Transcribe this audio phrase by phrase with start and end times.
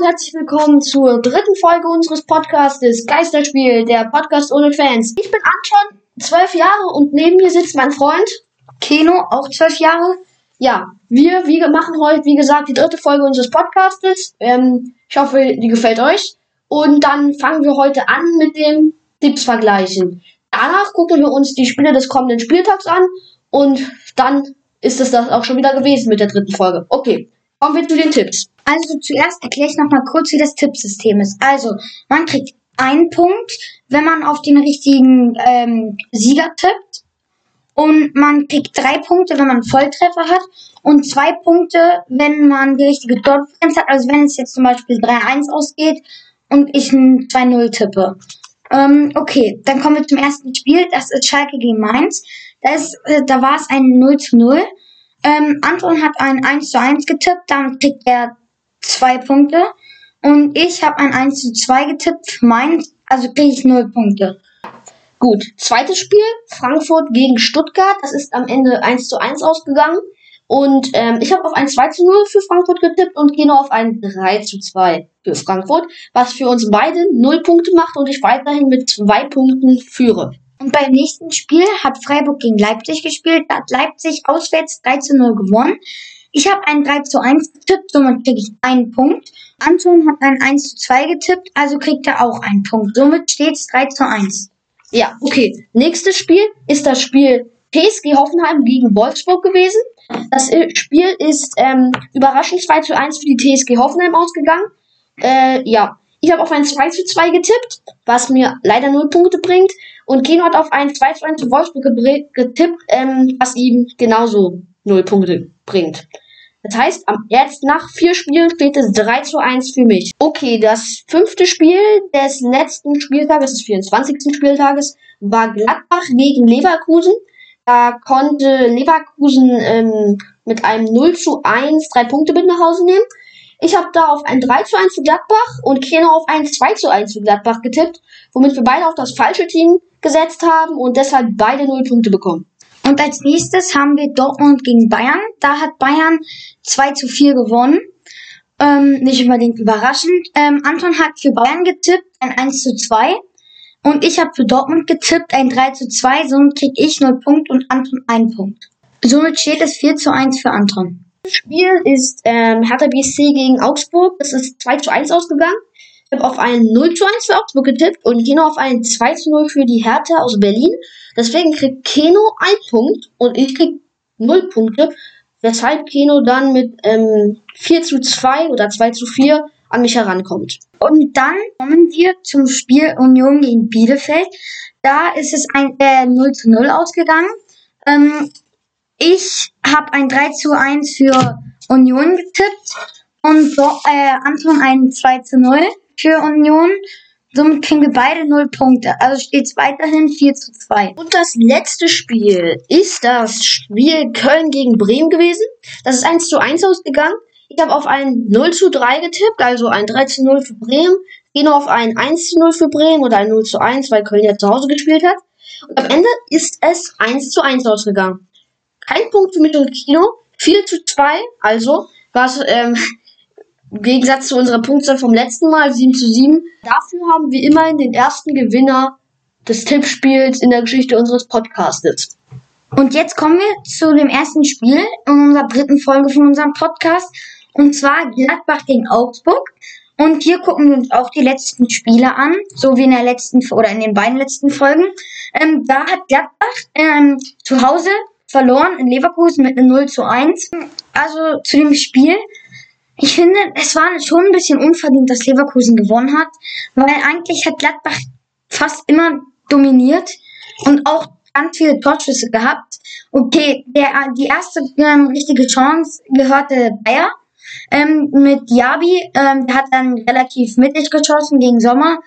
[0.00, 5.14] und herzlich willkommen zur dritten Folge unseres Podcastes Geisterspiel, der Podcast ohne Fans.
[5.18, 8.28] Ich bin Anton, zwölf Jahre und neben mir sitzt mein Freund
[8.80, 10.16] Keno, auch zwölf Jahre.
[10.58, 14.34] Ja, wir, wir machen heute, wie gesagt, die dritte Folge unseres Podcastes.
[14.40, 16.34] Ähm, ich hoffe, die gefällt euch.
[16.68, 20.22] Und dann fangen wir heute an mit dem Tipps vergleichen.
[20.50, 23.06] Danach gucken wir uns die Spiele des kommenden Spieltags an
[23.50, 23.86] und
[24.16, 26.86] dann ist es das auch schon wieder gewesen mit der dritten Folge.
[26.88, 27.28] Okay,
[27.58, 28.48] kommen wir zu den Tipps.
[28.70, 31.36] Also zuerst erkläre ich nochmal kurz, wie das Tippsystem ist.
[31.40, 31.74] Also,
[32.08, 33.52] man kriegt einen Punkt,
[33.88, 37.04] wenn man auf den richtigen ähm, Sieger tippt.
[37.74, 40.42] Und man kriegt drei Punkte, wenn man Volltreffer hat.
[40.82, 41.78] Und zwei Punkte,
[42.08, 43.88] wenn man die richtige Torfrequenz hat.
[43.88, 46.02] Also wenn es jetzt zum Beispiel 3-1 ausgeht
[46.48, 48.16] und ich ein 2-0 tippe.
[48.70, 50.86] Ähm, okay, dann kommen wir zum ersten Spiel.
[50.92, 52.22] Das ist Schalke gegen Mainz.
[52.60, 54.62] Da, ist, äh, da war es ein 0 0.
[55.22, 58.36] Ähm, Anton hat ein 1 zu 1 getippt, damit kriegt er
[58.80, 59.62] zwei Punkte.
[60.22, 64.40] Und ich habe ein 1 zu 2 getippt, Mainz, also kriege ich 0 Punkte.
[65.18, 67.96] Gut, zweites Spiel, Frankfurt gegen Stuttgart.
[68.02, 69.98] Das ist am Ende 1 zu 1 ausgegangen.
[70.46, 73.70] Und ähm, ich habe auf ein 2 zu 0 für Frankfurt getippt und Geno auf
[73.70, 78.20] ein 3 zu 2 für Frankfurt, was für uns beide 0 Punkte macht und ich
[78.22, 80.32] weiterhin mit 2 Punkten führe.
[80.60, 83.44] Und beim nächsten Spiel hat Freiburg gegen Leipzig gespielt.
[83.48, 85.78] Da hat Leipzig auswärts 3 zu 0 gewonnen.
[86.32, 89.30] Ich habe ein 3 zu 1 getippt, somit kriege ich einen Punkt.
[89.58, 92.94] Anton hat ein 1 zu 2 getippt, also kriegt er auch einen Punkt.
[92.94, 94.50] Somit steht es 3 zu 1.
[94.92, 95.66] Ja, okay.
[95.72, 99.80] Nächstes Spiel ist das Spiel TSG Hoffenheim gegen Wolfsburg gewesen.
[100.30, 104.66] Das Spiel ist ähm, überraschend 2 zu 1 für die TSG Hoffenheim ausgegangen.
[105.20, 109.38] Äh, ja, ich habe auf ein 2 zu 2 getippt, was mir leider 0 Punkte
[109.38, 109.72] bringt.
[110.06, 111.84] Und Keno hat auf ein 2 zu 1 zu Wolfsburg
[112.34, 116.06] getippt, ähm, was ihm genauso 0 Punkte bringt.
[116.62, 120.12] Das heißt, jetzt nach vier Spielen steht es 3 zu 1 für mich.
[120.18, 121.80] Okay, das fünfte Spiel
[122.14, 124.34] des letzten Spieltages, des 24.
[124.34, 127.14] Spieltages, war Gladbach gegen Leverkusen.
[127.64, 133.04] Da konnte Leverkusen ähm, mit einem 0 zu 1 drei Punkte mit nach Hause nehmen.
[133.60, 136.74] Ich habe da auf ein 3 zu 1 für Gladbach und Keno auf ein 2
[136.74, 138.00] zu 1 für Gladbach getippt,
[138.32, 142.49] womit wir beide auf das falsche Team gesetzt haben und deshalb beide 0 Punkte bekommen.
[142.84, 145.20] Und als nächstes haben wir Dortmund gegen Bayern.
[145.40, 146.18] Da hat Bayern
[146.62, 147.80] 2 zu 4 gewonnen.
[148.58, 150.28] Ähm, nicht unbedingt überraschend.
[150.34, 153.14] Ähm, Anton hat für Bayern getippt, ein 1 zu 2.
[153.82, 157.48] Und ich habe für Dortmund getippt, ein 3 zu 2, somit krieg ich 0 Punkt
[157.48, 158.68] und Anton 1 Punkt.
[159.02, 161.06] Somit steht es 4 zu 1 für Anton.
[161.22, 164.18] Das Spiel ist ähm, Hertha BSC gegen Augsburg.
[164.18, 165.56] Das ist 2 zu 1 ausgegangen.
[166.10, 169.14] Ich habe auf ein 0 zu 1 für Augsburg getippt und Keno auf ein 2
[169.14, 170.74] zu 0 für die Hertha aus Berlin.
[171.20, 173.74] Deswegen kriegt Keno 1 Punkt und ich krieg
[174.16, 174.88] 0 Punkte,
[175.42, 180.60] weshalb Keno dann mit ähm, 4 zu 2 oder 2 zu 4 an mich herankommt.
[180.78, 184.28] Und dann kommen wir zum Spiel Union gegen Bielefeld.
[184.80, 187.28] Da ist es ein äh, 0 zu 0 ausgegangen.
[187.84, 188.32] Ähm,
[188.96, 191.38] ich habe ein 3 zu 1 für
[191.68, 195.58] Union getippt und äh, Anton ein 2 zu 0
[195.98, 196.70] für Union.
[197.32, 198.94] Somit kriegen wir beide 0 Punkte.
[199.00, 200.94] Also steht es weiterhin 4 zu 2.
[200.96, 205.46] Und das letzte Spiel ist das Spiel Köln gegen Bremen gewesen.
[205.84, 207.14] Das ist 1 zu 1 ausgegangen.
[207.48, 210.96] Ich habe auf ein 0 zu 3 getippt, also ein 3 zu 0 für Bremen.
[211.32, 214.02] Gehe noch auf ein 1 zu 0 für Bremen oder ein 0 zu 1, weil
[214.02, 215.16] Köln ja zu Hause gespielt hat.
[215.68, 218.28] Und am Ende ist es 1 zu 1 ausgegangen.
[218.80, 220.04] Kein Punkt für mich und Kino.
[220.38, 222.74] 4 zu 2, also was ähm,
[223.70, 226.42] im Gegensatz zu unserer Punktzahl vom letzten Mal, 7 zu 7.
[226.62, 228.98] Dafür haben wir immerhin den ersten Gewinner
[229.48, 232.16] des Tippspiels in der Geschichte unseres Podcastes.
[232.76, 237.14] Und jetzt kommen wir zu dem ersten Spiel in unserer dritten Folge von unserem Podcast.
[237.52, 239.50] Und zwar Gladbach gegen Augsburg.
[239.98, 243.40] Und hier gucken wir uns auch die letzten Spiele an, so wie in der letzten
[243.52, 244.84] oder in den beiden letzten Folgen.
[245.34, 247.90] Ähm, da hat Gladbach ähm, zu Hause
[248.26, 250.50] verloren in Leverkusen mit einem 0 zu 1.
[250.94, 252.16] Also zu dem Spiel.
[253.02, 256.28] Ich finde, es war schon ein bisschen unverdient, dass Leverkusen gewonnen hat,
[256.74, 257.98] weil eigentlich hat Gladbach
[258.48, 260.10] fast immer dominiert
[260.66, 262.78] und auch ganz viele Torschüsse gehabt.
[263.10, 267.10] Okay, der, die erste ähm, richtige Chance gehörte Bayer
[267.70, 269.10] ähm, mit Jabi.
[269.14, 272.00] Ähm, der hat dann relativ mittig geschossen gegen Sommer.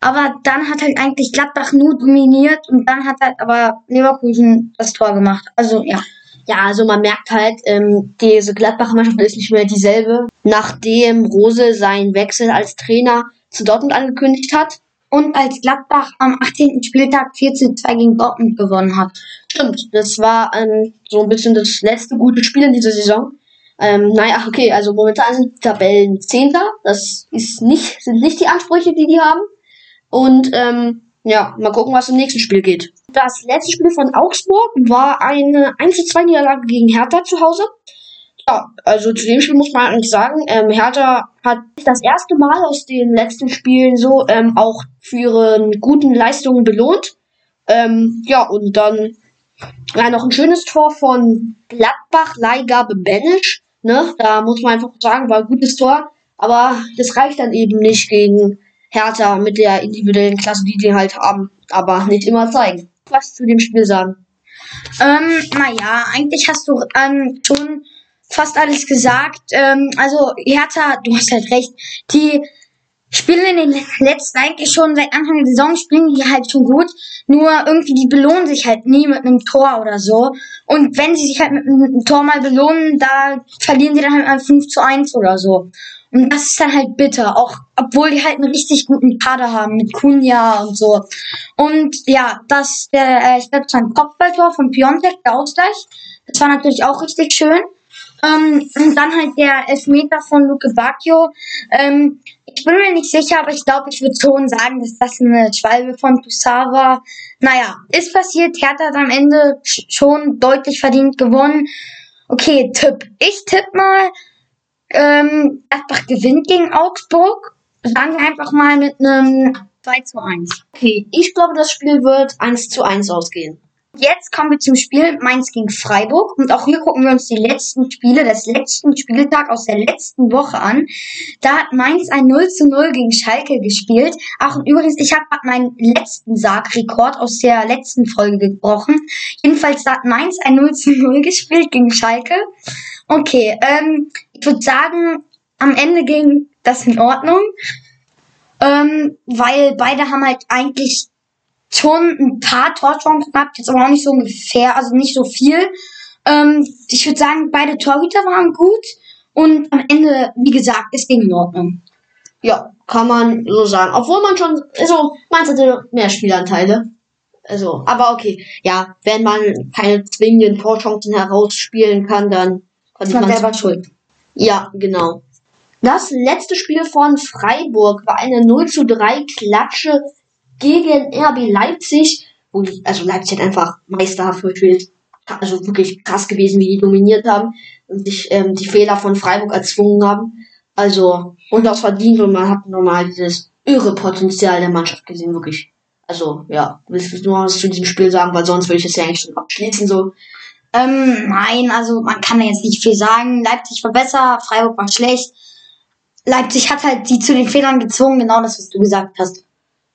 [0.00, 4.92] Aber dann hat halt eigentlich Gladbach nur dominiert und dann hat halt aber Leverkusen das
[4.92, 5.46] Tor gemacht.
[5.56, 6.02] Also ja.
[6.46, 11.74] Ja, also man merkt halt, ähm, diese Gladbacher Mannschaft ist nicht mehr dieselbe, nachdem Rose
[11.74, 14.78] seinen Wechsel als Trainer zu Dortmund angekündigt hat.
[15.10, 16.82] Und als Gladbach am 18.
[16.82, 19.12] Spieltag 4 zu 2 gegen Dortmund gewonnen hat.
[19.48, 23.30] Stimmt, das war ähm, so ein bisschen das letzte gute Spiel in dieser Saison.
[23.78, 26.68] Ähm, naja, okay, also momentan sind Tabellen Zehnter.
[26.82, 29.40] Das ist nicht, sind nicht die Ansprüche, die die haben.
[30.10, 32.92] Und ähm, ja, mal gucken, was im nächsten Spiel geht.
[33.12, 37.62] Das letzte Spiel von Augsburg war eine 1 2 Niederlage gegen Hertha zu Hause.
[38.46, 42.62] Ja, also zu dem Spiel muss man eigentlich sagen, ähm, Hertha hat das erste Mal
[42.64, 47.16] aus den letzten Spielen so ähm, auch für ihre guten Leistungen belohnt.
[47.66, 49.16] Ähm, ja, und dann
[49.94, 53.62] ja, noch ein schönes Tor von Gladbach, Leihgabe Benisch.
[53.82, 54.14] Ne?
[54.18, 56.10] Da muss man einfach sagen, war ein gutes Tor.
[56.36, 58.58] Aber das reicht dann eben nicht gegen
[58.90, 61.50] Hertha mit der individuellen Klasse, die die halt haben.
[61.70, 62.88] Aber nicht immer zeigen.
[63.08, 64.26] Was zu dem Spiel sagen?
[65.00, 67.84] Ähm, naja, eigentlich hast du ähm, schon
[68.30, 69.42] fast alles gesagt.
[69.52, 71.72] Ähm, also Hertha, du hast halt recht,
[72.12, 72.42] die
[73.10, 76.90] spielen in den letzten eigentlich schon seit Anfang der Saison spielen die halt schon gut.
[77.26, 80.32] Nur irgendwie die belohnen sich halt nie mit einem Tor oder so.
[80.66, 84.26] Und wenn sie sich halt mit einem Tor mal belohnen, da verlieren sie dann halt
[84.26, 85.70] mal 5 zu 1 oder so.
[86.10, 89.76] Und das ist dann halt bitter, auch obwohl die halt einen richtig guten Kader haben
[89.76, 91.00] mit Kunja und so.
[91.56, 95.74] Und ja, das, der, äh, ich glaube, es war ein Kopfballtor von Piontek, der Ausgleich.
[96.26, 97.60] Das war natürlich auch richtig schön.
[98.24, 101.30] Ähm, und dann halt der Elfmeter von Luke Bacchio.
[101.70, 105.20] Ähm, ich bin mir nicht sicher, aber ich glaube, ich würde schon sagen, dass das
[105.20, 107.02] eine Schwalbe von Toussaint war.
[107.40, 108.56] Naja, ist passiert.
[108.60, 111.66] Hertha hat am Ende schon deutlich verdient gewonnen.
[112.28, 113.04] Okay, Tipp.
[113.18, 114.10] Ich tippe mal,
[114.90, 117.56] ähm, Gladbach gewinnt gegen Augsburg.
[117.82, 120.64] Sagen wir einfach mal mit einem 2 zu 1.
[120.74, 123.60] Okay, ich glaube, das Spiel wird 1 zu 1 ausgehen.
[123.96, 126.36] Jetzt kommen wir zum Spiel Mainz gegen Freiburg.
[126.36, 130.32] Und auch hier gucken wir uns die letzten Spiele des letzten Spieltag aus der letzten
[130.32, 130.86] Woche an.
[131.40, 134.16] Da hat Mainz ein 0 zu 0 gegen Schalke gespielt.
[134.40, 138.96] Ach, und übrigens, ich habe meinen letzten Sargrekord aus der letzten Folge gebrochen.
[139.44, 142.34] Jedenfalls, da hat Mainz ein 0 zu 0 gespielt gegen Schalke.
[143.06, 145.22] Okay, ähm, ich würde sagen,
[145.58, 147.40] am Ende ging das in Ordnung.
[148.60, 151.08] Ähm, weil beide haben halt eigentlich
[151.76, 155.68] schon ein paar Torchancen gehabt, jetzt aber auch nicht so ungefähr, also nicht so viel.
[156.24, 158.84] Ähm, ich würde sagen, beide Torhüter waren gut
[159.32, 161.82] und am Ende, wie gesagt, es ging in Ordnung.
[162.42, 163.92] Ja, kann man so sagen.
[163.94, 166.90] Obwohl man schon, also, man hatte mehr Spielanteile.
[167.46, 168.44] Also, aber okay.
[168.62, 169.40] Ja, wenn man
[169.74, 172.62] keine zwingenden Torchancen herausspielen kann, dann
[172.98, 173.86] kann man selber schuld.
[174.34, 175.22] Ja, genau.
[175.82, 180.00] Das letzte Spiel von Freiburg war eine 0 zu 3 Klatsche
[180.58, 184.88] gegen RB Leipzig, wo die, also Leipzig hat einfach meisterhaft gespielt.
[185.26, 187.54] Also wirklich krass gewesen, wie die dominiert haben
[187.86, 190.46] und sich ähm, die Fehler von Freiburg erzwungen haben.
[190.76, 195.72] Also, und das verdient und man hat nochmal dieses irre Potenzial der Mannschaft gesehen, wirklich.
[196.06, 198.96] Also, ja, willst du nur was zu diesem Spiel sagen, weil sonst würde ich es
[198.96, 200.12] ja eigentlich schon abschließen, so.
[200.74, 203.44] Ähm, nein, also man kann da jetzt nicht viel sagen.
[203.44, 205.32] Leipzig war besser, Freiburg war schlecht.
[206.26, 209.44] Leipzig hat halt die zu den Fehlern gezwungen, genau das, was du gesagt hast.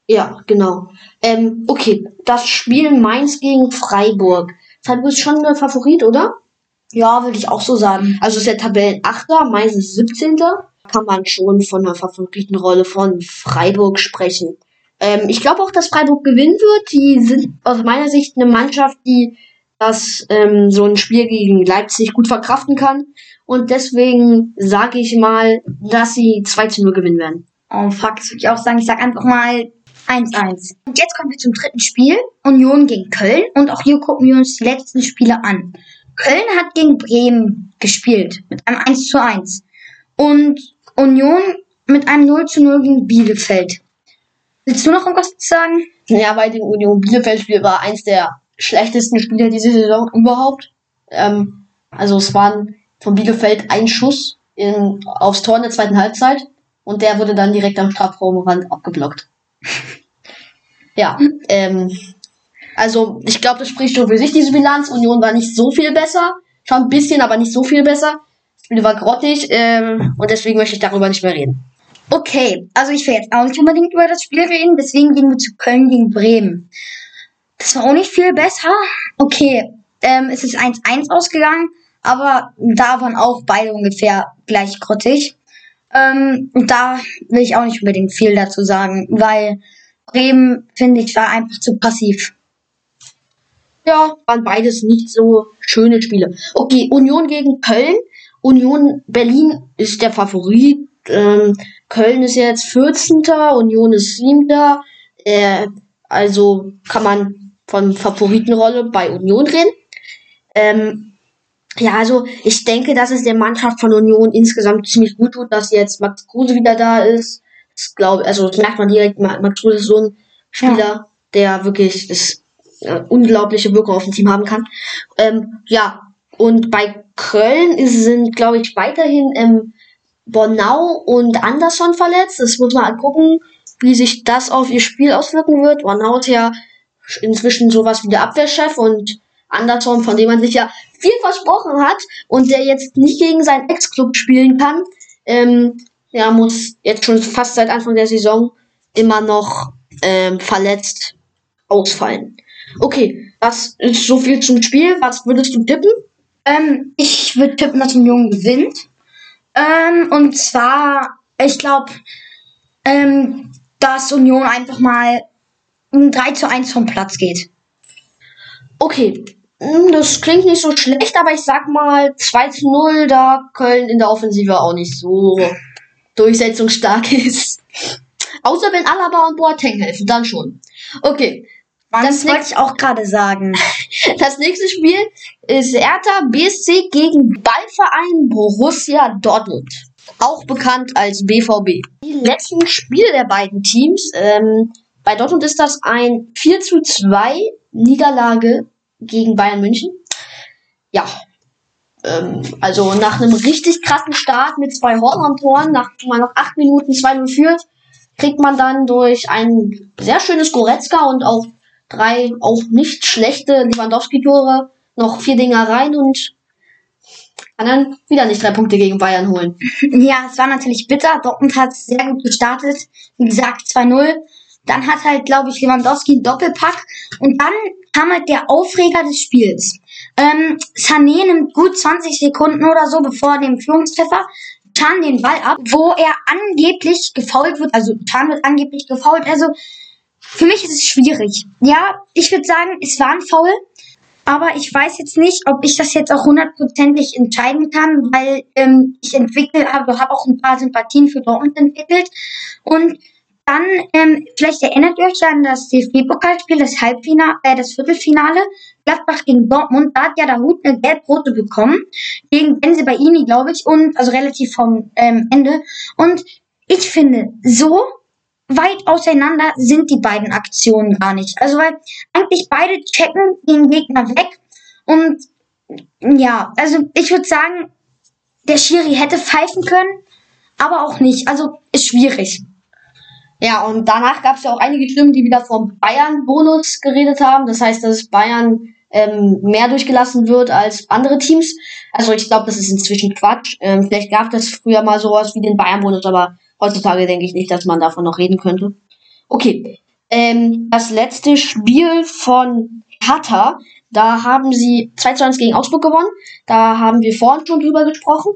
[0.09, 0.87] Ja, genau.
[1.21, 4.53] Ähm, okay, das Spiel Mainz gegen Freiburg.
[4.83, 6.33] Freiburg ist schon ein Favorit, oder?
[6.91, 8.17] Ja, würde ich auch so sagen.
[8.19, 10.35] Also ist der Tabellenachter, Mainz ist 17.
[10.91, 14.57] Kann man schon von einer Favoritenrolle von Freiburg sprechen.
[14.99, 16.91] Ähm, ich glaube auch, dass Freiburg gewinnen wird.
[16.91, 19.37] Die sind aus meiner Sicht eine Mannschaft, die
[19.77, 23.05] das ähm, so ein Spiel gegen Leipzig gut verkraften kann.
[23.45, 27.45] Und deswegen sage ich mal, dass sie 2 zu 0 gewinnen werden.
[27.71, 28.79] Oh fuck, das würde ich auch sagen.
[28.79, 29.71] Ich sag einfach mal
[30.09, 30.75] 1-1.
[30.85, 32.17] Und jetzt kommen wir zum dritten Spiel.
[32.43, 33.43] Union gegen Köln.
[33.55, 35.73] Und auch hier gucken wir uns die letzten Spiele an.
[36.15, 38.43] Köln hat gegen Bremen gespielt.
[38.49, 39.63] Mit einem 1 zu 1.
[40.17, 40.59] Und
[40.95, 41.41] Union
[41.85, 43.81] mit einem 0 zu 0 gegen Bielefeld.
[44.65, 45.83] Willst du noch irgendwas sagen?
[46.07, 50.71] Ja, bei dem Union Bielefeld-Spiel war eins der schlechtesten Spiele diese Saison überhaupt.
[51.09, 56.41] Ähm, also es waren von Bielefeld ein Schuss in, aufs Tor in der zweiten Halbzeit
[56.83, 59.28] und der wurde dann direkt am Strafraumrand abgeblockt.
[60.95, 61.89] Ja, ähm,
[62.75, 64.89] also ich glaube, das spricht schon für sich, diese Bilanz.
[64.89, 66.33] Union war nicht so viel besser.
[66.63, 68.19] Schon ein bisschen, aber nicht so viel besser.
[68.55, 71.63] Das Spiel war grottig ähm, und deswegen möchte ich darüber nicht mehr reden.
[72.11, 75.37] Okay, also ich will jetzt auch nicht unbedingt über das Spiel reden, deswegen gehen wir
[75.37, 76.69] zu Köln gegen Bremen.
[77.57, 78.73] Das war auch nicht viel besser.
[79.17, 79.69] Okay,
[80.01, 81.69] ähm, es ist 1-1 ausgegangen,
[82.01, 85.35] aber da waren auch beide ungefähr gleich grottig.
[85.93, 89.59] Ähm, da will ich auch nicht unbedingt viel dazu sagen, weil
[90.05, 92.33] Bremen, finde ich, war einfach zu passiv.
[93.85, 96.35] Ja, waren beides nicht so schöne Spiele.
[96.53, 97.95] Okay, Union gegen Köln.
[98.41, 100.77] Union Berlin ist der Favorit.
[101.07, 101.55] Ähm,
[101.87, 103.21] Köln ist jetzt 14.
[103.55, 104.47] Union ist 7.
[105.25, 105.67] Äh,
[106.07, 109.71] also kann man von Favoritenrolle bei Union reden.
[110.55, 111.08] Ähm,
[111.79, 115.71] Ja, also ich denke, dass es der Mannschaft von Union insgesamt ziemlich gut tut, dass
[115.71, 117.41] jetzt Max Kruse wieder da ist.
[117.75, 119.19] Das glaube, also das merkt man direkt.
[119.19, 120.17] Max Kruse ist so ein
[120.51, 121.05] Spieler, ja.
[121.33, 122.41] der wirklich das
[122.81, 124.65] äh, unglaubliche Wirkung auf dem Team haben kann.
[125.17, 126.01] Ähm, ja,
[126.37, 129.73] und bei Köln sind, glaube ich, weiterhin ähm,
[130.25, 132.39] Bornau und Anderson verletzt.
[132.39, 133.39] Das muss man angucken,
[133.79, 135.81] wie sich das auf ihr Spiel auswirken wird.
[135.83, 136.51] Bornau ist ja
[137.21, 141.97] inzwischen sowas wie der Abwehrchef und Anderson, von dem man sich ja viel versprochen hat
[142.27, 144.83] und der jetzt nicht gegen seinen Ex-Club spielen kann,
[145.25, 145.77] ähm,
[146.11, 148.51] ja, muss jetzt schon fast seit Anfang der Saison
[148.95, 151.15] immer noch ähm, verletzt
[151.67, 152.37] ausfallen.
[152.79, 154.97] Okay, das ist so viel zum Spiel.
[155.01, 155.91] Was würdest du tippen?
[156.45, 158.89] Ähm, ich würde tippen, dass Union gewinnt.
[159.55, 161.91] Ähm, und zwar, ich glaube,
[162.85, 165.21] ähm, dass Union einfach mal
[165.91, 167.49] 3 zu 1 vom Platz geht.
[168.77, 169.23] Okay,
[169.59, 173.97] das klingt nicht so schlecht, aber ich sag mal 2 zu 0, da Köln in
[173.97, 175.37] der Offensive auch nicht so
[176.15, 177.61] durchsetzungsstark ist.
[178.43, 180.61] Außer wenn Alaba und Boateng helfen, dann schon.
[181.01, 181.47] Okay.
[181.91, 183.53] Das, das wollte ich auch gerade sagen.
[184.19, 184.99] Das nächste Spiel
[185.47, 189.67] ist Hertha BSC gegen Ballverein Borussia Dortmund.
[190.19, 191.81] Auch bekannt als BVB.
[192.05, 194.11] Die letzten Spiele der beiden Teams.
[194.13, 194.71] Ähm,
[195.03, 197.39] bei Dortmund ist das ein 4 zu 2
[197.71, 198.67] Niederlage
[198.99, 199.91] gegen Bayern München.
[200.91, 201.05] Ja.
[202.03, 206.91] Ähm, also nach einem richtig krassen Start mit zwei Hortmann-Toren, nach man noch 8 Minuten
[206.91, 207.61] 2-0 führt,
[208.17, 211.45] kriegt man dann durch ein sehr schönes Goretzka und auch
[211.89, 216.35] drei auch nicht schlechte Lewandowski-Tore noch vier Dinger rein und
[217.57, 219.55] kann dann wieder nicht drei Punkte gegen Bayern holen.
[219.81, 221.19] Ja, es war natürlich bitter.
[221.21, 222.77] Dortmund hat sehr gut gestartet.
[223.17, 224.15] Wie gesagt, 2-0.
[224.69, 226.85] Dann hat halt, glaube ich, Lewandowski einen Doppelpack.
[227.19, 227.53] Und dann
[227.91, 229.79] kam halt der Aufreger des Spiels.
[230.15, 234.27] Ähm, Sané nimmt gut 20 Sekunden oder so bevor dem Führungstreffer
[234.77, 237.73] Chan den Ball ab, wo er angeblich gefault wird.
[237.73, 239.25] Also Chan wird angeblich gefault.
[239.25, 239.47] Also
[240.19, 241.45] für mich ist es schwierig.
[241.61, 243.49] Ja, ich würde sagen, es war ein Foul.
[244.25, 248.99] Aber ich weiß jetzt nicht, ob ich das jetzt auch hundertprozentig entscheiden kann, weil ähm,
[249.01, 252.07] ich entwickle, habe hab auch ein paar Sympathien für Dortmund entwickelt.
[252.63, 252.99] Und
[253.49, 258.41] dann, ähm, vielleicht erinnert ihr euch an das DFB-Pokalspiel, das Halbfinale, äh, das Viertelfinale,
[258.85, 259.89] Gladbach gegen Dortmund.
[259.95, 261.79] Da hat ja der Hut eine gelb-rote bekommen,
[262.29, 265.63] gegen Benze Baini, glaube ich, und also relativ vom ähm, Ende.
[265.97, 266.23] Und
[266.67, 267.79] ich finde, so
[268.49, 271.41] weit auseinander sind die beiden Aktionen gar nicht.
[271.41, 271.75] Also weil
[272.13, 274.39] eigentlich beide checken den Gegner weg
[274.85, 275.23] und
[276.01, 277.71] ja, also ich würde sagen,
[278.43, 280.03] der Schiri hätte pfeifen können,
[280.57, 281.27] aber auch nicht.
[281.27, 282.43] Also ist schwierig.
[283.41, 287.45] Ja, und danach gab es ja auch einige Stimmen, die wieder vom Bayern-Bonus geredet haben.
[287.45, 288.59] Das heißt, dass Bayern
[288.91, 291.55] ähm, mehr durchgelassen wird als andere Teams.
[291.93, 293.55] Also ich glaube, das ist inzwischen Quatsch.
[293.61, 297.49] Ähm, vielleicht gab es früher mal sowas wie den Bayern-Bonus, aber Heutzutage denke ich nicht,
[297.49, 298.73] dass man davon noch reden könnte.
[299.29, 299.79] Okay.
[300.09, 303.59] Ähm, das letzte Spiel von Hertha,
[303.91, 306.09] da haben sie 2 zu 1 gegen Augsburg gewonnen.
[306.47, 308.33] Da haben wir vorhin schon drüber gesprochen.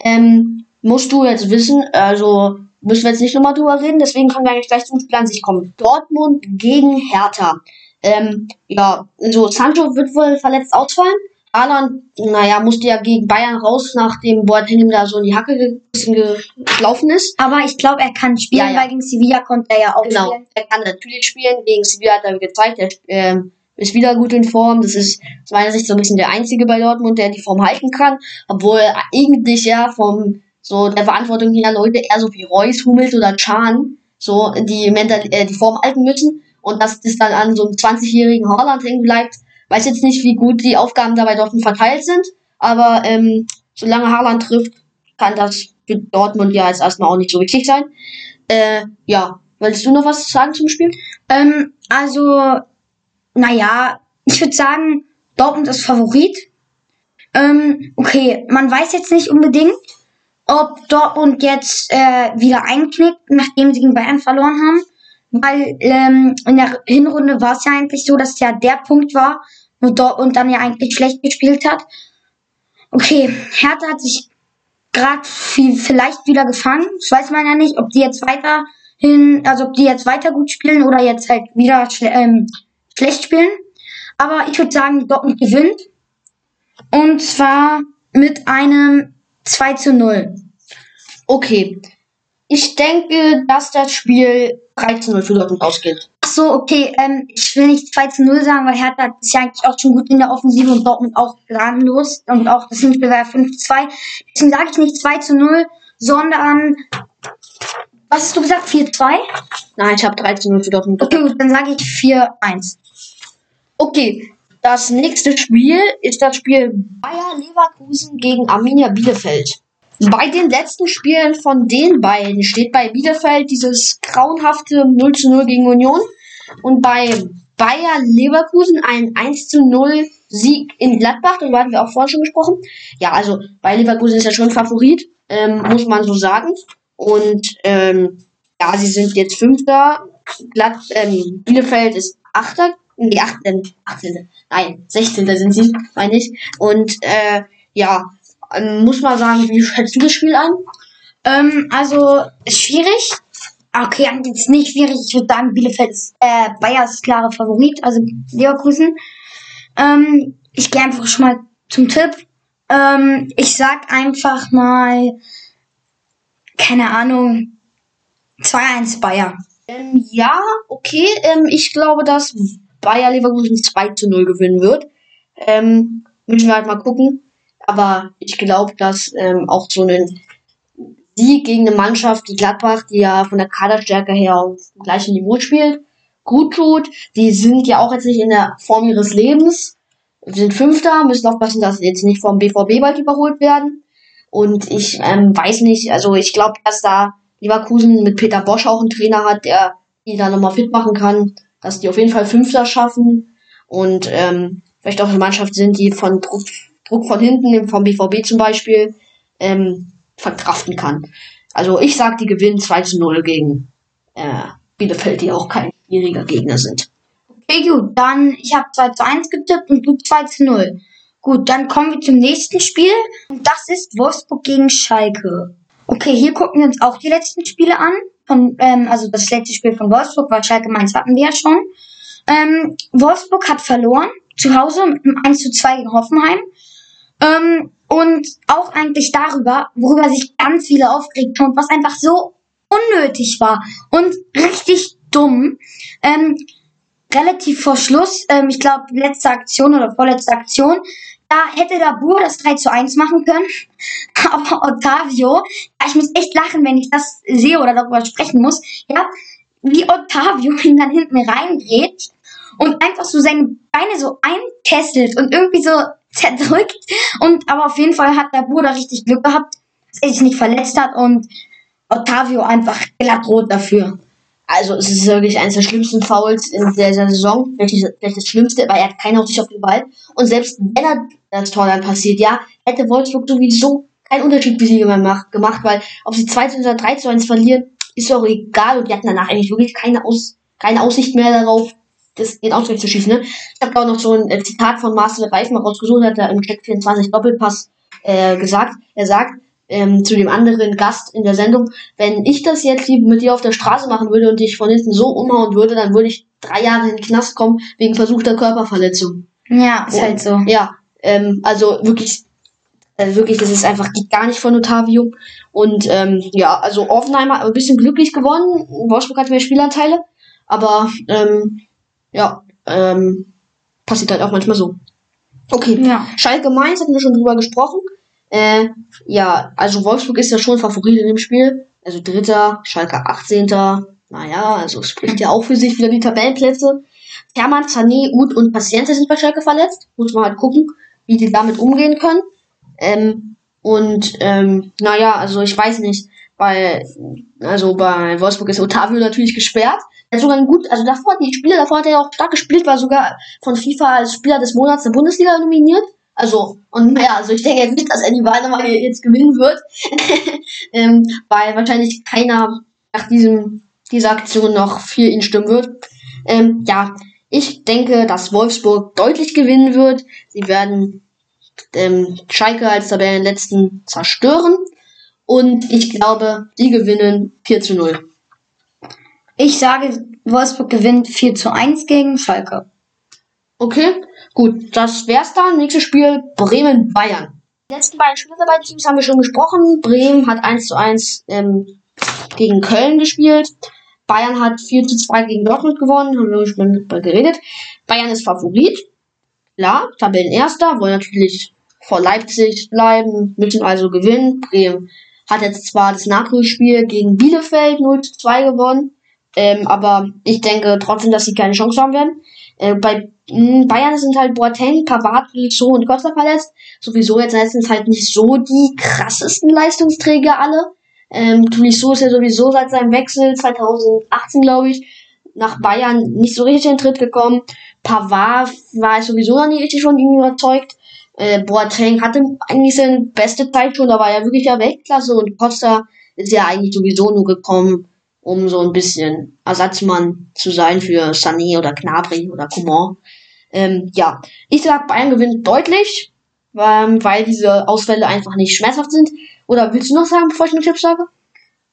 [0.00, 4.44] Ähm, musst du jetzt wissen, also müssen wir jetzt nicht nochmal drüber reden, deswegen können
[4.44, 5.74] wir eigentlich gleich zum Spiel an sich kommen.
[5.76, 7.60] Dortmund gegen Hertha.
[8.02, 11.14] Ähm, ja, also Sancho wird wohl verletzt ausfallen.
[11.54, 17.10] Haaland, naja, musste ja gegen Bayern raus, nachdem Boateng da so in die Hacke gelaufen
[17.10, 17.38] ist.
[17.38, 18.80] Aber ich glaube, er kann spielen, ja, ja.
[18.80, 20.26] weil gegen Sevilla konnte er ja auch genau.
[20.26, 20.46] spielen.
[20.54, 21.64] Er kann natürlich spielen.
[21.64, 23.40] Gegen Sevilla hat er gezeigt, er äh,
[23.76, 24.82] ist wieder gut in Form.
[24.82, 27.64] Das ist aus meiner Sicht so ein bisschen der Einzige bei Dortmund, der die Form
[27.64, 28.18] halten kann.
[28.48, 28.80] Obwohl
[29.12, 33.96] eigentlich ja vom so der Verantwortung her Leute eher so wie Reus, Hummels oder Chan
[34.18, 36.42] so die, Mental äh, die Form halten müssen.
[36.62, 39.34] Und dass das dann an so einem 20-jährigen Haaland hängen bleibt,
[39.68, 42.24] Weiß jetzt nicht, wie gut die Aufgaben dabei Dortmund verteilt sind,
[42.58, 44.74] aber ähm, solange Haaland trifft,
[45.16, 47.84] kann das für Dortmund ja jetzt erstmal auch nicht so wichtig sein.
[48.48, 50.90] Äh, ja, willst du noch was sagen zum Spiel?
[51.28, 52.60] Ähm, also,
[53.34, 55.06] naja, ich würde sagen,
[55.36, 56.36] Dortmund ist Favorit.
[57.32, 59.74] Ähm, okay, man weiß jetzt nicht unbedingt,
[60.46, 64.82] ob Dortmund jetzt äh, wieder einknickt, nachdem sie gegen Bayern verloren haben.
[65.30, 69.14] Weil ähm, in der Hinrunde war es ja eigentlich so, dass es ja der Punkt
[69.14, 69.42] war,
[69.80, 71.84] wo Dortmund dann ja eigentlich schlecht gespielt hat.
[72.90, 74.28] Okay, Hertha hat sich
[74.92, 76.86] gerade vielleicht wieder gefangen.
[77.00, 80.50] Das weiß man ja nicht, ob die jetzt weiterhin, also ob die jetzt weiter gut
[80.50, 82.46] spielen oder jetzt halt wieder schle ähm,
[82.96, 83.50] schlecht spielen.
[84.18, 85.80] Aber ich würde sagen, Dortmund gewinnt.
[86.92, 87.82] Und zwar
[88.12, 89.13] mit einem
[89.44, 90.34] 2 zu 0.
[91.26, 91.80] Okay.
[92.48, 96.10] Ich denke, dass das Spiel 13-0 für Dortmund ausgeht.
[96.20, 99.40] Ach so, okay, ähm, ich will nicht 2 zu 0 sagen, weil Hertha ist ja
[99.40, 103.08] eigentlich auch schon gut in der Offensive und Dortmund auch gnadenlos und auch das Hinspiel
[103.08, 103.88] war ja 5 zu 2.
[104.34, 105.66] Deswegen sage ich nicht 2 zu 0,
[105.98, 106.76] sondern,
[108.08, 109.18] was hast du gesagt, 4 2?
[109.76, 111.02] Nein, ich habe 3 zu 0 für Dortmund.
[111.02, 112.78] Okay, gut, dann sage ich 4 1.
[113.78, 114.33] Okay,
[114.64, 119.58] das nächste Spiel ist das Spiel Bayer Leverkusen gegen Arminia Bielefeld.
[120.10, 125.44] Bei den letzten Spielen von den beiden steht bei Bielefeld dieses grauenhafte 0 zu 0
[125.44, 126.00] gegen Union
[126.62, 127.08] und bei
[127.58, 132.22] Bayer Leverkusen ein 1 zu 0 Sieg in Gladbach, darüber hatten wir auch vorhin schon
[132.22, 132.62] gesprochen.
[132.98, 136.54] Ja, also Bayer Leverkusen ist ja schon Favorit, ähm, muss man so sagen.
[136.96, 138.24] Und ähm,
[138.58, 140.08] ja, sie sind jetzt Fünfter.
[140.54, 142.74] Glatt, ähm, Bielefeld ist Achter.
[142.96, 143.62] Nee, 18.
[143.84, 144.28] 18.
[144.50, 145.26] Nein, 16.
[145.36, 146.32] sind sie, meine ich.
[146.58, 148.04] Und äh, ja,
[148.52, 150.52] ähm, muss man sagen, wie schätzt du das Spiel an?
[151.24, 153.10] Ähm, also, ist schwierig.
[153.72, 154.96] Okay, jetzt nicht schwierig.
[155.08, 158.00] Ich würde sagen, Bielefeld ist, äh, Bayers klare Favorit, also
[158.32, 158.94] Leverkusen.
[159.76, 162.26] Ähm, ich gehe einfach schon mal zum Tipp.
[162.68, 165.10] Ähm, ich sag einfach mal,
[166.56, 167.58] keine Ahnung,
[168.42, 169.36] 2-1 Bayer.
[169.66, 171.08] Ähm, ja, okay.
[171.22, 172.34] Ähm, ich glaube, dass
[172.84, 174.86] Bayer Leverkusen 2 zu 0 gewinnen wird.
[175.36, 177.22] Ähm, müssen wir halt mal gucken.
[177.66, 180.20] Aber ich glaube, dass ähm, auch so ein
[181.16, 185.14] Sieg gegen eine Mannschaft wie Gladbach, die ja von der Kaderstärke her auf dem gleichen
[185.14, 185.82] Niveau spielt,
[186.24, 186.88] gut tut.
[187.16, 189.76] Die sind ja auch jetzt nicht in der Form ihres Lebens.
[190.24, 193.84] Wir sind Fünfter, müssen aufpassen, dass sie jetzt nicht vom BVB bald überholt werden.
[194.30, 198.80] Und ich ähm, weiß nicht, also ich glaube, dass da Leverkusen mit Peter Bosch auch
[198.80, 199.74] einen Trainer hat, der
[200.06, 203.34] die da nochmal fit machen kann, dass die auf jeden Fall Fünfter schaffen
[203.66, 206.42] und ähm, vielleicht auch eine Mannschaft sind, die von Druck,
[206.86, 208.94] Druck von hinten, vom BVB zum Beispiel,
[209.40, 211.10] ähm, verkraften kann.
[211.54, 213.68] Also ich sag, die gewinnen 2 zu 0 gegen
[214.12, 214.42] äh,
[214.76, 216.90] Bielefeld, die auch kein schwieriger Gegner sind.
[217.30, 220.80] Okay, gut, dann ich habe 2 zu 1 getippt und du 2 zu 0.
[221.22, 222.92] Gut, dann kommen wir zum nächsten Spiel
[223.30, 225.56] und das ist Wolfsburg gegen Schalke.
[225.86, 227.94] Okay, hier gucken wir uns auch die letzten Spiele an.
[228.26, 231.58] Von, ähm, also das letzte Spiel von Wolfsburg, weil Schalke Mainz hatten wir ja schon.
[232.26, 236.38] Ähm, Wolfsburg hat verloren, zu Hause mit einem 1 zu 2 gegen Hoffenheim.
[237.20, 242.34] Ähm, und auch eigentlich darüber, worüber sich ganz viele aufgeregt haben, was einfach so
[242.68, 245.58] unnötig war und richtig dumm.
[246.02, 246.36] Ähm,
[247.14, 250.80] relativ vor Schluss, ähm, ich glaube letzte Aktion oder vorletzte Aktion,
[251.28, 253.46] da hätte der Bur das 3 zu 1 machen können.
[254.30, 255.42] Aber Ottavio,
[255.86, 259.06] ich muss echt lachen, wenn ich das sehe oder darüber sprechen muss, ja,
[259.62, 262.10] wie Ottavio ihn dann hinten reingeht
[262.58, 265.70] und einfach so seine Beine so einkesselt und irgendwie so
[266.12, 266.78] zerdrückt.
[267.20, 269.56] Und aber auf jeden Fall hat der Bruder richtig Glück gehabt,
[269.90, 271.26] dass er sich nicht verletzt hat und
[271.88, 273.98] Ottavio einfach glattrot dafür.
[274.46, 277.54] Also es ist wirklich eines der schlimmsten Fouls in der Saison.
[277.56, 279.84] Vielleicht, vielleicht das Schlimmste, weil er hat keine Aussicht auf den Ball.
[280.14, 284.66] Und selbst wenn er das Tor dann passiert, ja, hätte Wolfsburg sowieso keinen Unterschied für
[284.66, 288.12] sie gemacht, gemacht weil ob sie 2 zu 1 oder 3 zu 1 verlieren, ist
[288.12, 288.78] auch egal.
[288.78, 291.72] Und die hatten danach eigentlich wirklich keine, Aus, keine Aussicht mehr darauf,
[292.16, 293.12] das, den Ausgleich zu schießen.
[293.12, 293.22] Ne?
[293.22, 296.30] Ich habe auch noch so ein äh, Zitat von Marcel Reif mal rausgesucht, hat er
[296.30, 297.70] im Check 24 Doppelpass
[298.02, 298.74] äh, gesagt.
[298.94, 303.22] Er sagt, ähm, zu dem anderen Gast in der Sendung, wenn ich das jetzt mit
[303.22, 306.08] dir auf der Straße machen würde und dich von hinten so umhauen würde, dann würde
[306.08, 309.26] ich drei Jahre in den Knast kommen wegen versuchter Körperverletzung.
[309.48, 310.40] Ja, ist und, halt so.
[310.46, 312.24] Ja, ähm, also wirklich,
[312.96, 315.12] äh, wirklich, das ist einfach geht gar nicht von Otavio.
[315.52, 318.66] Und ähm, ja, also Offenheim hat ein bisschen glücklich gewonnen.
[318.68, 320.00] Wolfsburg hat mehr Spielanteile,
[320.46, 321.62] aber ähm,
[322.12, 323.32] ja, ähm,
[323.86, 324.74] passiert halt auch manchmal so.
[325.50, 326.06] Okay, ja.
[326.16, 327.80] Schalke Mainz hatten wir schon drüber gesprochen.
[328.34, 328.70] Äh,
[329.06, 331.66] ja, also Wolfsburg ist ja schon Favorit in dem Spiel.
[331.84, 333.46] Also Dritter, Schalke 18.
[334.10, 336.82] Naja, also spricht ja auch für sich wieder die Tabellenplätze.
[337.36, 339.86] Hermann, Sané, Uth und Paciente sind bei Schalke verletzt.
[339.96, 340.66] Muss man halt gucken,
[341.06, 342.22] wie die damit umgehen können.
[342.78, 346.84] Ähm, und ähm, naja, also ich weiß nicht, bei
[347.38, 349.80] also bei Wolfsburg ist Otavio natürlich gesperrt.
[350.10, 352.66] Er hat sogar ein gut, also davor die Spiele davor hat er auch stark gespielt,
[352.66, 355.84] war sogar von FIFA als Spieler des Monats der Bundesliga nominiert.
[356.14, 359.36] Also, und naja, also ich denke jetzt nicht, dass er die Wahl nochmal jetzt gewinnen
[359.36, 359.58] wird.
[360.72, 362.60] ähm, weil wahrscheinlich keiner
[362.92, 365.88] nach diesem, dieser Aktion noch für ihn stimmen wird.
[366.26, 366.94] Ähm, ja,
[367.30, 370.04] ich denke, dass Wolfsburg deutlich gewinnen wird.
[370.28, 371.04] Sie werden
[371.74, 374.56] ähm, Schalke als Tabellenletzten zerstören.
[375.26, 378.08] Und ich glaube, die gewinnen 4 zu 0.
[379.36, 382.70] Ich sage, Wolfsburg gewinnt 4 zu 1 gegen Schalke.
[383.58, 383.94] Okay,
[384.34, 385.56] gut, das wär's dann.
[385.56, 387.40] Nächstes Spiel Bremen-Bayern.
[387.70, 389.80] Die letzten beiden Spiele beiden Teams haben wir schon gesprochen.
[389.80, 391.66] Bremen hat 1 zu 1 ähm,
[392.36, 393.48] gegen Köln gespielt.
[394.06, 397.38] Bayern hat 4 zu 2 gegen Dortmund gewonnen, haben wir schon drüber geredet.
[397.86, 398.78] Bayern ist Favorit.
[399.56, 404.40] Klar, Tabellenerster, wollen natürlich vor Leipzig bleiben, müssen also gewinnen.
[404.40, 404.90] Bremen
[405.30, 408.96] hat jetzt zwar das Nachholspiel gegen Bielefeld 0 zu 2 gewonnen,
[409.36, 412.20] ähm, aber ich denke trotzdem, dass sie keine Chance haben werden.
[412.58, 416.52] Äh, bei Bayern sind halt Boateng, Pavard, so und Costa verletzt.
[416.80, 420.72] Sowieso jetzt letztens halt nicht so die krassesten Leistungsträger alle.
[421.10, 424.86] Ähm, Tolisso ist ja sowieso seit seinem Wechsel 2018, glaube ich,
[425.34, 427.42] nach Bayern nicht so richtig in den Tritt gekommen.
[427.82, 430.76] Pavard war sowieso noch nie richtig von ihm überzeugt.
[431.16, 435.38] Äh, Boateng hatte eigentlich seine beste Zeit schon, da war er wirklich der Weltklasse und
[435.38, 435.84] Costa
[436.16, 437.88] ist ja eigentlich sowieso nur gekommen,
[438.24, 442.96] um so ein bisschen Ersatzmann zu sein für Sané oder Gnabry oder Coman.
[443.52, 446.12] Ähm, ja, ich sag, Bayern gewinnt deutlich,
[446.58, 449.10] ähm, weil diese Ausfälle einfach nicht schmerzhaft sind.
[449.46, 451.04] Oder willst du noch sagen, bevor ich einen Tipp sage?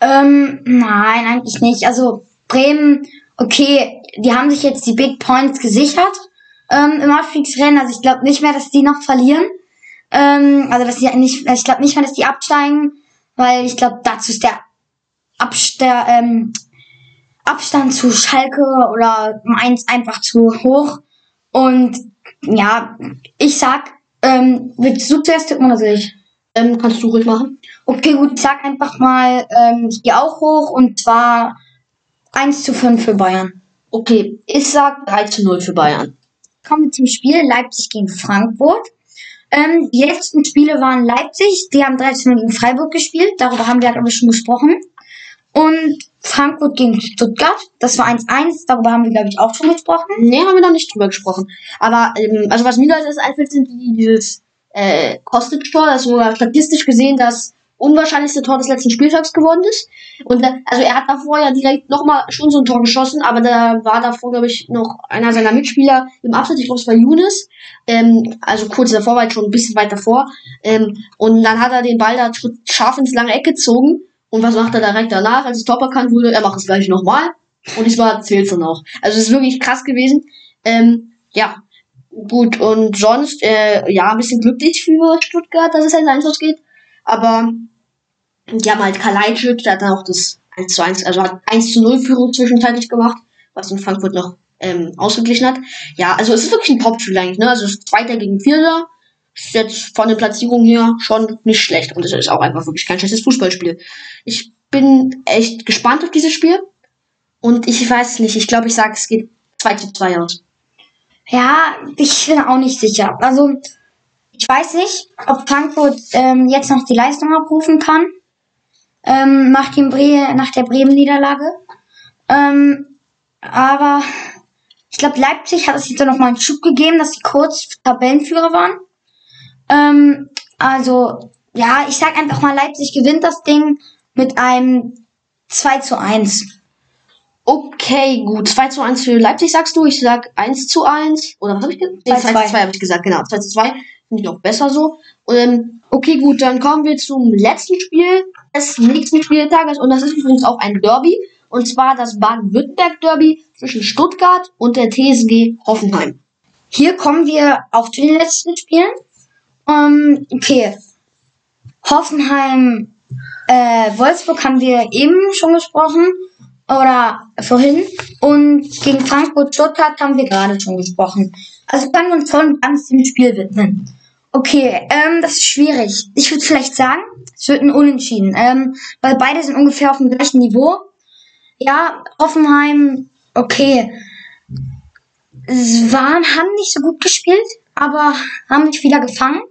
[0.01, 1.85] Ähm, nein, eigentlich nicht.
[1.85, 6.17] Also Bremen, okay, die haben sich jetzt die Big Points gesichert
[6.69, 7.79] ähm, im Abstiegsrennen.
[7.79, 9.45] Also ich glaube nicht mehr, dass die noch verlieren.
[10.11, 12.91] Ähm, also dass die nicht, ich glaube nicht mehr, dass die absteigen,
[13.37, 14.59] weil ich glaube, dazu ist der,
[15.41, 16.53] Abst der ähm,
[17.45, 20.99] Abstand zu Schalke oder Mainz einfach zu hoch.
[21.51, 21.97] Und
[22.43, 22.97] ja,
[23.37, 26.15] ich sag, ähm, willst du zuerst tippen oder soll ich?
[26.53, 27.59] Ähm, kannst du ruhig machen.
[27.85, 31.57] Okay, gut, ich sag einfach mal, ähm, ich gehe auch hoch und zwar
[32.33, 33.61] 1 zu 5 für Bayern.
[33.89, 36.17] Okay, ich sag 3 zu 0 für Bayern.
[36.67, 38.85] Kommen wir zum Spiel Leipzig gegen Frankfurt.
[39.49, 43.67] Ähm, die letzten Spiele waren Leipzig, die haben 3 zu 0 gegen Freiburg gespielt, darüber
[43.67, 44.79] haben wir, ich, schon gesprochen.
[45.53, 50.05] Und Frankfurt gegen Stuttgart, das war 1-1, darüber haben wir, glaube ich, auch schon gesprochen.
[50.19, 51.47] Nee, haben wir noch nicht drüber gesprochen.
[51.79, 56.35] Aber, ähm, also was mir als erstes einfällt, sind die, dieses äh, Kostic-Tor, das sogar
[56.35, 59.89] statistisch gesehen das unwahrscheinlichste Tor des letzten Spieltags geworden ist.
[60.25, 63.41] Und äh, also er hat davor ja direkt nochmal schon so ein Tor geschossen, aber
[63.41, 66.93] da war davor, glaube ich, noch einer seiner Mitspieler im Abschnitt, ich glaube es war
[66.93, 67.49] Younes.
[67.87, 70.27] Ähm, also kurz davor war ich schon ein bisschen weit davor.
[70.63, 72.31] Ähm, und dann hat er den Ball da
[72.69, 74.01] scharf ins lange Eck gezogen.
[74.31, 76.31] Und was macht er direkt danach, als es Top erkannt wurde?
[76.31, 77.31] Er macht es gleich nochmal.
[77.77, 78.81] Und diesmal zählt dann auch.
[79.01, 80.23] Also es ist wirklich krass gewesen.
[80.63, 81.57] Ähm, ja,
[82.09, 82.59] gut.
[82.59, 86.59] Und sonst, äh, ja, ein bisschen glücklich für Stuttgart, dass es halt 1 geht.
[87.03, 87.51] Aber
[88.49, 91.73] die haben halt Kalajdzic, der hat dann auch das 1 zu 1, also hat 1
[91.73, 93.17] zu 0 Führung zwischenzeitlich gemacht,
[93.53, 95.57] was in Frankfurt noch ähm, ausgeglichen hat.
[95.97, 97.49] Ja, also es ist wirklich ein Top-Spiel eigentlich, ne?
[97.49, 98.87] Also es ist Zweiter gegen Vierter
[99.35, 101.95] ist jetzt von der Platzierung her schon nicht schlecht.
[101.95, 103.79] Und es ist auch einfach wirklich kein schlechtes Fußballspiel.
[104.25, 106.59] Ich bin echt gespannt auf dieses Spiel.
[107.39, 110.43] Und ich weiß nicht, ich glaube, ich sage, es geht 2 zu 2 aus.
[111.27, 113.17] Ja, ich bin auch nicht sicher.
[113.21, 113.49] Also,
[114.31, 118.05] ich weiß nicht, ob Frankfurt ähm, jetzt noch die Leistung abrufen kann.
[119.03, 121.45] Ähm, nach, dem Bre nach der Bremen-Niederlage.
[122.29, 122.97] Ähm,
[123.41, 124.03] aber
[124.89, 128.53] ich glaube, Leipzig hat es jetzt noch mal einen Schub gegeben, dass sie kurz Tabellenführer
[128.53, 128.79] waren.
[129.71, 133.79] Ähm, also, ja, ich sag einfach mal, Leipzig gewinnt das Ding
[134.13, 134.93] mit einem
[135.47, 136.45] 2 zu 1.
[137.43, 138.47] Okay, gut.
[138.47, 139.85] 2 zu 1 für Leipzig sagst du.
[139.85, 141.37] Ich sag 1 zu 1.
[141.39, 142.01] Oder was habe ich gesagt?
[142.05, 143.23] Nee, 2 zu 2 habe ich gesagt, genau.
[143.23, 143.63] 2 zu 2.
[144.09, 144.97] Finde ich auch besser so.
[145.29, 149.79] Ähm, okay, gut, dann kommen wir zum letzten Spiel des nächsten Spieltages.
[149.79, 151.17] Und das ist übrigens auch ein Derby.
[151.49, 156.19] Und zwar das Baden-Württemberg-Derby zwischen Stuttgart und der TSG Hoffenheim.
[156.69, 158.91] Hier kommen wir auch zu den letzten Spielen.
[159.71, 160.77] Um, okay.
[161.89, 162.93] Hoffenheim,
[163.47, 166.07] äh, Wolfsburg haben wir eben schon gesprochen.
[166.67, 167.83] Oder vorhin.
[168.21, 171.33] Und gegen Frankfurt Stuttgart haben wir gerade schon gesprochen.
[171.67, 173.89] Also können wir uns voll und ganz dem Spiel widmen.
[174.31, 176.07] Okay, ähm, das ist schwierig.
[176.15, 177.01] Ich würde vielleicht sagen,
[177.37, 178.33] es wird ein Unentschieden.
[178.37, 180.77] Ähm, weil beide sind ungefähr auf dem gleichen Niveau.
[181.57, 183.91] Ja, Hoffenheim, okay.
[185.47, 188.13] Es waren, haben nicht so gut gespielt, aber
[188.49, 189.41] haben nicht wieder gefangen.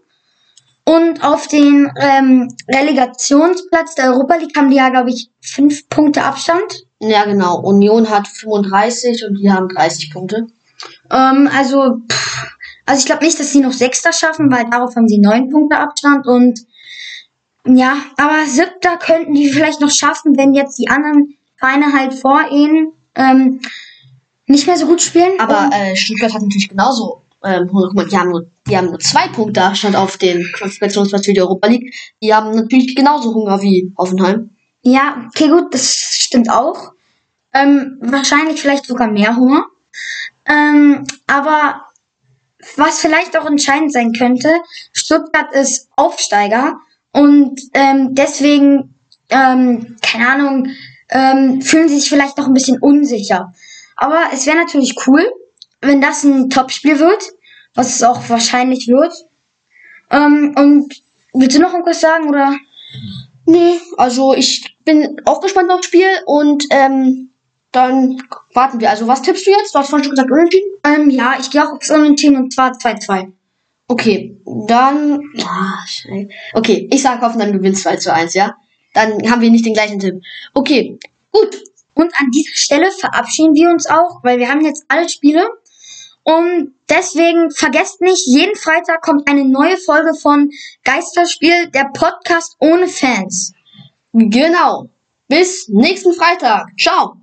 [0.91, 6.25] Und auf den ähm, Relegationsplatz der Europa League haben die ja, glaube ich, fünf Punkte
[6.25, 6.85] Abstand.
[6.99, 7.61] Ja, genau.
[7.61, 10.49] Union hat 35 und die haben 30 Punkte.
[11.09, 15.07] Ähm, also, pff, also ich glaube nicht, dass sie noch Sechster schaffen, weil darauf haben
[15.07, 16.59] sie neun Punkte Abstand und
[17.65, 22.51] ja, aber Siebter könnten die vielleicht noch schaffen, wenn jetzt die anderen Vereine halt vor
[22.51, 23.61] ihnen ähm,
[24.47, 25.39] nicht mehr so gut spielen.
[25.39, 27.71] Aber äh, Stuttgart hat natürlich genauso ähm,
[28.11, 31.69] die haben nur, die haben nur zwei Punkte Abstand auf den Qualifikationsplatz für die Europa
[31.69, 31.95] League.
[32.23, 34.51] Die haben natürlich genauso Hunger wie Hoffenheim.
[34.83, 36.93] Ja, okay, gut, das stimmt auch.
[37.53, 39.67] Ähm, wahrscheinlich vielleicht sogar mehr Hunger.
[40.47, 41.83] Ähm, aber
[42.77, 44.53] was vielleicht auch entscheidend sein könnte,
[44.93, 46.79] Stuttgart ist Aufsteiger
[47.13, 48.95] und ähm, deswegen,
[49.31, 50.69] ähm, keine Ahnung,
[51.09, 53.53] ähm, fühlen sie sich vielleicht noch ein bisschen unsicher.
[53.97, 55.29] Aber es wäre natürlich cool,
[55.81, 57.23] wenn das ein Topspiel wird,
[57.75, 59.13] was es auch wahrscheinlich wird.
[60.11, 60.95] Ähm, und
[61.35, 62.57] willst du noch irgendwas sagen oder?
[63.47, 67.31] Nee, also ich bin auch gespannt aufs Spiel und ähm,
[67.73, 68.23] dann
[68.55, 68.91] warten wir.
[68.91, 69.75] Also was tippst du jetzt?
[69.75, 70.71] Du hast vorhin schon gesagt unentschieden.
[70.85, 73.33] Ähm, ja, ich gehe auch aufs Unentschieden und zwar 2-2.
[73.89, 74.37] Okay,
[74.69, 75.21] dann.
[75.43, 76.29] Ah, scheiße.
[76.55, 78.55] Okay, ich sage Hoffenheim gewinnt 2 zu 1, ja?
[78.95, 80.23] Dann haben wir nicht den gleichen Tipp.
[80.55, 80.99] Okay,
[81.33, 81.61] gut.
[81.95, 85.49] Und an dieser Stelle verabschieden wir uns auch, weil wir haben jetzt alle Spiele.
[86.23, 90.51] Und deswegen vergesst nicht, jeden Freitag kommt eine neue Folge von
[90.85, 93.53] Geisterspiel, der Podcast ohne Fans.
[94.13, 94.89] Genau.
[95.29, 96.67] Bis nächsten Freitag.
[96.79, 97.20] Ciao.